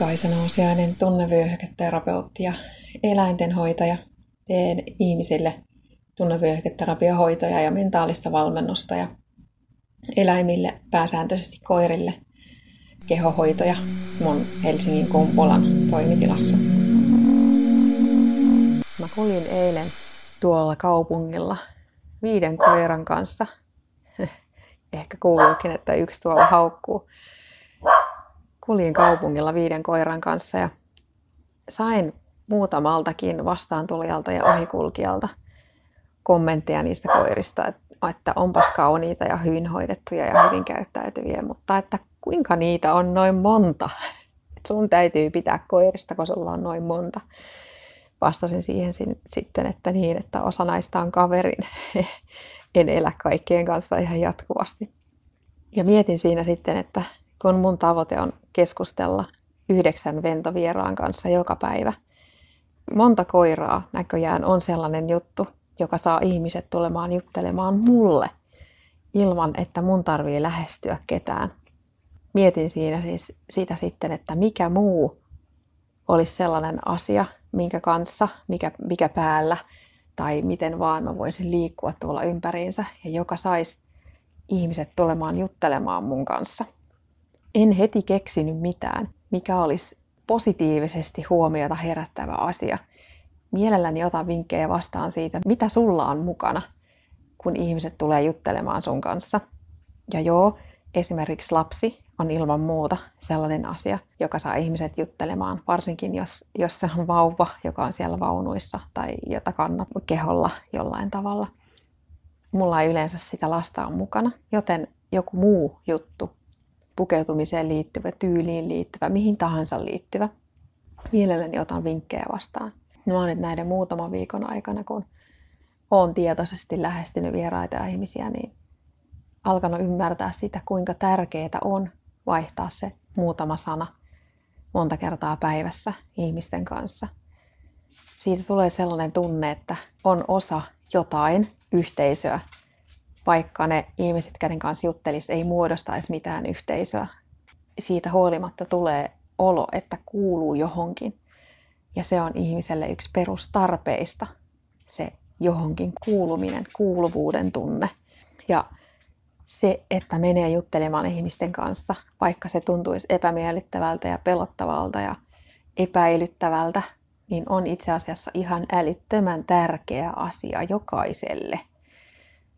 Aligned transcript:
Kaisa 0.00 0.28
Nousiainen, 0.28 0.96
tunnevyöhyketerapeutti 0.96 2.42
ja 2.42 2.52
eläintenhoitaja. 3.02 3.96
Teen 4.46 4.82
ihmisille 4.98 5.54
tunnevyöhyketerapiahoitoja 6.14 7.60
ja 7.60 7.70
mentaalista 7.70 8.32
valmennusta 8.32 8.94
ja 8.94 9.08
eläimille, 10.16 10.80
pääsääntöisesti 10.90 11.60
koirille, 11.64 12.14
kehohoitoja 13.06 13.76
mun 14.20 14.46
Helsingin 14.64 15.06
Kumpulan 15.06 15.62
toimitilassa. 15.90 16.56
Mä 19.00 19.08
kuljin 19.14 19.46
eilen 19.46 19.86
tuolla 20.40 20.76
kaupungilla 20.76 21.56
viiden 22.22 22.56
koiran 22.56 23.04
kanssa. 23.04 23.46
Ehkä 24.92 25.16
kuuluukin, 25.22 25.70
että 25.70 25.94
yksi 25.94 26.20
tuolla 26.20 26.46
haukkuu 26.46 27.06
kuljin 28.70 28.94
kaupungilla 28.94 29.54
viiden 29.54 29.82
koiran 29.82 30.20
kanssa 30.20 30.58
ja 30.58 30.68
sain 31.68 32.12
muutamaltakin 32.46 33.44
vastaantulijalta 33.44 34.32
ja 34.32 34.44
ohikulkijalta 34.44 35.28
kommentteja 36.22 36.82
niistä 36.82 37.08
koirista, 37.12 37.64
että 38.10 38.32
onpas 38.36 38.64
kauniita 38.76 39.24
ja 39.24 39.36
hyvin 39.36 39.66
hoidettuja 39.66 40.26
ja 40.26 40.42
hyvin 40.42 40.64
käyttäytyviä, 40.64 41.42
mutta 41.42 41.78
että 41.78 41.98
kuinka 42.20 42.56
niitä 42.56 42.94
on 42.94 43.14
noin 43.14 43.34
monta. 43.34 43.90
Sun 44.68 44.88
täytyy 44.88 45.30
pitää 45.30 45.64
koirista, 45.68 46.14
kun 46.14 46.26
sulla 46.26 46.52
on 46.52 46.62
noin 46.62 46.82
monta. 46.82 47.20
Vastasin 48.20 48.62
siihen 48.62 48.92
sitten, 49.26 49.66
että 49.66 49.92
niin, 49.92 50.16
että 50.16 50.42
osa 50.42 50.64
näistä 50.64 51.00
on 51.00 51.12
kaverin. 51.12 51.66
En 52.74 52.88
elä 52.88 53.12
kaikkien 53.22 53.64
kanssa 53.64 53.98
ihan 53.98 54.20
jatkuvasti. 54.20 54.90
Ja 55.76 55.84
mietin 55.84 56.18
siinä 56.18 56.44
sitten, 56.44 56.76
että 56.76 57.02
kun 57.42 57.54
mun 57.54 57.78
tavoite 57.78 58.20
on 58.20 58.32
keskustella 58.52 59.24
yhdeksän 59.68 60.22
ventovieraan 60.22 60.94
kanssa 60.94 61.28
joka 61.28 61.56
päivä. 61.56 61.92
Monta 62.94 63.24
koiraa 63.24 63.88
näköjään 63.92 64.44
on 64.44 64.60
sellainen 64.60 65.10
juttu, 65.10 65.46
joka 65.78 65.98
saa 65.98 66.20
ihmiset 66.22 66.66
tulemaan 66.70 67.12
juttelemaan 67.12 67.78
mulle 67.78 68.30
ilman, 69.14 69.52
että 69.56 69.82
mun 69.82 70.04
tarvii 70.04 70.42
lähestyä 70.42 70.98
ketään. 71.06 71.52
Mietin 72.32 72.70
siinä 72.70 73.02
siis 73.02 73.32
sitä 73.50 73.76
sitten, 73.76 74.12
että 74.12 74.34
mikä 74.34 74.68
muu 74.68 75.22
olisi 76.08 76.34
sellainen 76.34 76.88
asia, 76.88 77.24
minkä 77.52 77.80
kanssa, 77.80 78.28
mikä, 78.48 78.72
mikä 78.88 79.08
päällä 79.08 79.56
tai 80.16 80.42
miten 80.42 80.78
vaan 80.78 81.04
mä 81.04 81.18
voisin 81.18 81.50
liikkua 81.50 81.92
tuolla 82.00 82.22
ympäriinsä 82.22 82.84
ja 83.04 83.10
joka 83.10 83.36
saisi 83.36 83.78
ihmiset 84.48 84.90
tulemaan 84.96 85.38
juttelemaan 85.38 86.04
mun 86.04 86.24
kanssa– 86.24 86.64
en 87.54 87.72
heti 87.72 88.02
keksinyt 88.02 88.60
mitään, 88.60 89.08
mikä 89.30 89.56
olisi 89.56 89.96
positiivisesti 90.26 91.22
huomiota 91.22 91.74
herättävä 91.74 92.32
asia. 92.32 92.78
Mielelläni 93.50 94.04
otan 94.04 94.26
vinkkejä 94.26 94.68
vastaan 94.68 95.12
siitä, 95.12 95.40
mitä 95.46 95.68
sulla 95.68 96.06
on 96.06 96.18
mukana, 96.18 96.62
kun 97.38 97.56
ihmiset 97.56 97.98
tulee 97.98 98.22
juttelemaan 98.22 98.82
sun 98.82 99.00
kanssa. 99.00 99.40
Ja 100.12 100.20
joo, 100.20 100.58
esimerkiksi 100.94 101.52
lapsi 101.52 101.98
on 102.18 102.30
ilman 102.30 102.60
muuta 102.60 102.96
sellainen 103.18 103.66
asia, 103.66 103.98
joka 104.20 104.38
saa 104.38 104.54
ihmiset 104.54 104.98
juttelemaan, 104.98 105.62
varsinkin 105.68 106.14
jos, 106.14 106.44
jos 106.58 106.80
se 106.80 106.90
on 106.98 107.06
vauva, 107.06 107.46
joka 107.64 107.84
on 107.84 107.92
siellä 107.92 108.20
vaunuissa 108.20 108.80
tai 108.94 109.08
jota 109.26 109.52
kannat 109.52 109.88
keholla 110.06 110.50
jollain 110.72 111.10
tavalla. 111.10 111.46
Mulla 112.52 112.82
ei 112.82 112.90
yleensä 112.90 113.18
sitä 113.18 113.50
lasta 113.50 113.86
on 113.86 113.92
mukana, 113.92 114.30
joten 114.52 114.88
joku 115.12 115.36
muu 115.36 115.78
juttu 115.86 116.30
pukeutumiseen 117.00 117.68
liittyvä, 117.68 118.12
tyyliin 118.12 118.68
liittyvä, 118.68 119.08
mihin 119.08 119.36
tahansa 119.36 119.84
liittyvä. 119.84 120.28
Mielelläni 121.12 121.58
otan 121.58 121.84
vinkkejä 121.84 122.24
vastaan. 122.32 122.72
Mä 123.06 123.14
oon 123.14 123.26
nyt 123.28 123.38
näiden 123.38 123.66
muutaman 123.66 124.12
viikon 124.12 124.50
aikana, 124.50 124.84
kun 124.84 125.04
oon 125.90 126.14
tietoisesti 126.14 126.82
lähestynyt 126.82 127.32
vieraita 127.32 127.76
ja 127.76 127.86
ihmisiä, 127.86 128.30
niin 128.30 128.54
alkanut 129.44 129.80
ymmärtää 129.80 130.30
sitä, 130.30 130.60
kuinka 130.64 130.94
tärkeää 130.94 131.58
on 131.64 131.90
vaihtaa 132.26 132.70
se 132.70 132.92
muutama 133.16 133.56
sana 133.56 133.86
monta 134.74 134.96
kertaa 134.96 135.36
päivässä 135.36 135.92
ihmisten 136.16 136.64
kanssa. 136.64 137.08
Siitä 138.16 138.44
tulee 138.46 138.70
sellainen 138.70 139.12
tunne, 139.12 139.50
että 139.50 139.76
on 140.04 140.24
osa 140.28 140.62
jotain 140.94 141.46
yhteisöä, 141.72 142.40
vaikka 143.26 143.66
ne 143.66 143.86
ihmiset, 143.98 144.32
kenen 144.38 144.58
kanssa 144.58 144.86
juttelis, 144.86 145.30
ei 145.30 145.44
muodostaisi 145.44 146.10
mitään 146.10 146.46
yhteisöä. 146.46 147.06
Siitä 147.78 148.10
huolimatta 148.12 148.64
tulee 148.64 149.10
olo, 149.38 149.66
että 149.72 149.98
kuuluu 150.06 150.54
johonkin. 150.54 151.18
Ja 151.96 152.02
se 152.02 152.20
on 152.20 152.32
ihmiselle 152.34 152.86
yksi 152.86 153.10
perustarpeista, 153.12 154.26
se 154.86 155.12
johonkin 155.40 155.92
kuuluminen, 156.04 156.64
kuuluvuuden 156.76 157.52
tunne. 157.52 157.90
Ja 158.48 158.64
se, 159.44 159.82
että 159.90 160.18
menee 160.18 160.50
juttelemaan 160.50 161.06
ihmisten 161.06 161.52
kanssa, 161.52 161.94
vaikka 162.20 162.48
se 162.48 162.60
tuntuisi 162.60 163.06
epämiellyttävältä 163.10 164.08
ja 164.08 164.18
pelottavalta 164.24 165.00
ja 165.00 165.16
epäilyttävältä, 165.76 166.82
niin 167.30 167.44
on 167.48 167.66
itse 167.66 167.92
asiassa 167.92 168.30
ihan 168.34 168.66
älyttömän 168.72 169.44
tärkeä 169.44 170.10
asia 170.10 170.62
jokaiselle– 170.62 171.60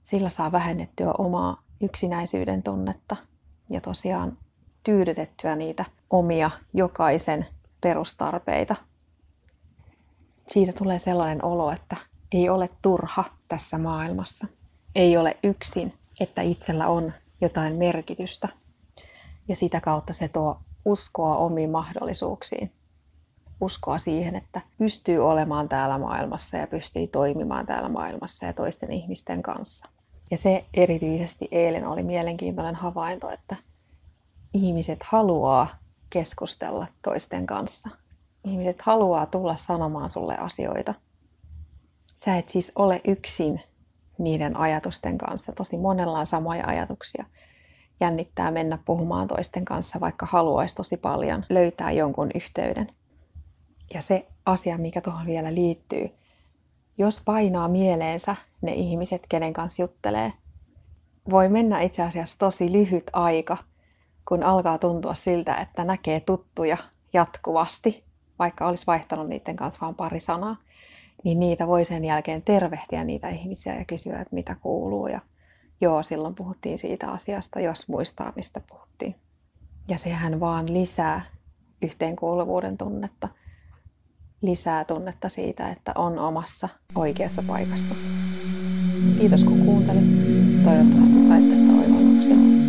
sillä 0.04 0.28
saa 0.28 0.52
vähennettyä 0.52 1.12
omaa 1.18 1.62
yksinäisyyden 1.80 2.62
tunnetta 2.62 3.16
ja 3.70 3.80
tosiaan 3.80 4.38
tyydytettyä 4.84 5.56
niitä 5.56 5.84
omia 6.10 6.50
jokaisen 6.74 7.46
perustarpeita. 7.80 8.76
Siitä 10.48 10.72
tulee 10.72 10.98
sellainen 10.98 11.44
olo, 11.44 11.70
että 11.70 11.96
ei 12.32 12.48
ole 12.48 12.68
turha 12.82 13.24
tässä 13.48 13.78
maailmassa. 13.78 14.46
Ei 14.94 15.16
ole 15.16 15.36
yksin, 15.42 15.94
että 16.20 16.42
itsellä 16.42 16.88
on 16.88 17.12
jotain 17.40 17.76
merkitystä. 17.76 18.48
Ja 19.48 19.56
sitä 19.56 19.80
kautta 19.80 20.12
se 20.12 20.28
tuo 20.28 20.60
uskoa 20.84 21.36
omiin 21.36 21.70
mahdollisuuksiin. 21.70 22.72
Uskoa 23.62 23.98
siihen, 23.98 24.36
että 24.36 24.60
pystyy 24.78 25.18
olemaan 25.18 25.68
täällä 25.68 25.98
maailmassa 25.98 26.56
ja 26.56 26.66
pystyy 26.66 27.06
toimimaan 27.06 27.66
täällä 27.66 27.88
maailmassa 27.88 28.46
ja 28.46 28.52
toisten 28.52 28.92
ihmisten 28.92 29.42
kanssa. 29.42 29.88
Ja 30.30 30.36
se 30.36 30.64
erityisesti 30.74 31.48
eilen 31.50 31.86
oli 31.86 32.02
mielenkiintoinen 32.02 32.74
havainto, 32.74 33.30
että 33.30 33.56
ihmiset 34.54 34.98
haluaa 35.04 35.68
keskustella 36.10 36.86
toisten 37.02 37.46
kanssa. 37.46 37.90
Ihmiset 38.44 38.80
haluaa 38.80 39.26
tulla 39.26 39.56
sanomaan 39.56 40.10
sulle 40.10 40.36
asioita. 40.36 40.94
Sä 42.14 42.36
et 42.36 42.48
siis 42.48 42.72
ole 42.76 43.00
yksin 43.08 43.60
niiden 44.18 44.56
ajatusten 44.56 45.18
kanssa. 45.18 45.52
Tosi 45.52 45.78
monella 45.78 46.18
on 46.18 46.26
samoja 46.26 46.66
ajatuksia. 46.66 47.24
Jännittää 48.00 48.50
mennä 48.50 48.78
puhumaan 48.84 49.28
toisten 49.28 49.64
kanssa, 49.64 50.00
vaikka 50.00 50.26
haluaisi 50.30 50.74
tosi 50.74 50.96
paljon 50.96 51.44
löytää 51.48 51.90
jonkun 51.90 52.30
yhteyden. 52.34 52.92
Ja 53.94 54.02
se 54.02 54.26
asia, 54.46 54.78
mikä 54.78 55.00
tuohon 55.00 55.26
vielä 55.26 55.54
liittyy, 55.54 56.10
jos 56.98 57.22
painaa 57.24 57.68
mieleensä 57.68 58.36
ne 58.62 58.72
ihmiset, 58.72 59.26
kenen 59.28 59.52
kanssa 59.52 59.82
juttelee, 59.82 60.32
voi 61.30 61.48
mennä 61.48 61.80
itse 61.80 62.02
asiassa 62.02 62.38
tosi 62.38 62.72
lyhyt 62.72 63.10
aika, 63.12 63.56
kun 64.28 64.42
alkaa 64.42 64.78
tuntua 64.78 65.14
siltä, 65.14 65.54
että 65.54 65.84
näkee 65.84 66.20
tuttuja 66.20 66.76
jatkuvasti, 67.12 68.04
vaikka 68.38 68.68
olisi 68.68 68.86
vaihtanut 68.86 69.28
niiden 69.28 69.56
kanssa 69.56 69.80
vain 69.80 69.94
pari 69.94 70.20
sanaa, 70.20 70.56
niin 71.24 71.40
niitä 71.40 71.66
voi 71.66 71.84
sen 71.84 72.04
jälkeen 72.04 72.42
tervehtiä 72.42 73.04
niitä 73.04 73.28
ihmisiä 73.28 73.78
ja 73.78 73.84
kysyä, 73.84 74.20
että 74.20 74.34
mitä 74.34 74.56
kuuluu. 74.60 75.06
Ja 75.06 75.20
joo, 75.80 76.02
silloin 76.02 76.34
puhuttiin 76.34 76.78
siitä 76.78 77.10
asiasta, 77.10 77.60
jos 77.60 77.88
muistaa, 77.88 78.32
mistä 78.36 78.60
puhuttiin. 78.60 79.14
Ja 79.88 79.98
sehän 79.98 80.40
vaan 80.40 80.72
lisää 80.72 81.24
yhteenkuuluvuuden 81.82 82.78
tunnetta– 82.78 83.28
lisää 84.42 84.84
tunnetta 84.84 85.28
siitä, 85.28 85.70
että 85.70 85.92
on 85.94 86.18
omassa 86.18 86.68
oikeassa 86.94 87.42
paikassa. 87.46 87.94
Kiitos 89.20 89.44
kun 89.44 89.58
kuuntelit. 89.58 90.04
Toivottavasti 90.64 91.26
sait 91.28 91.50
tästä 91.50 91.72
oivalluksia. 91.72 92.61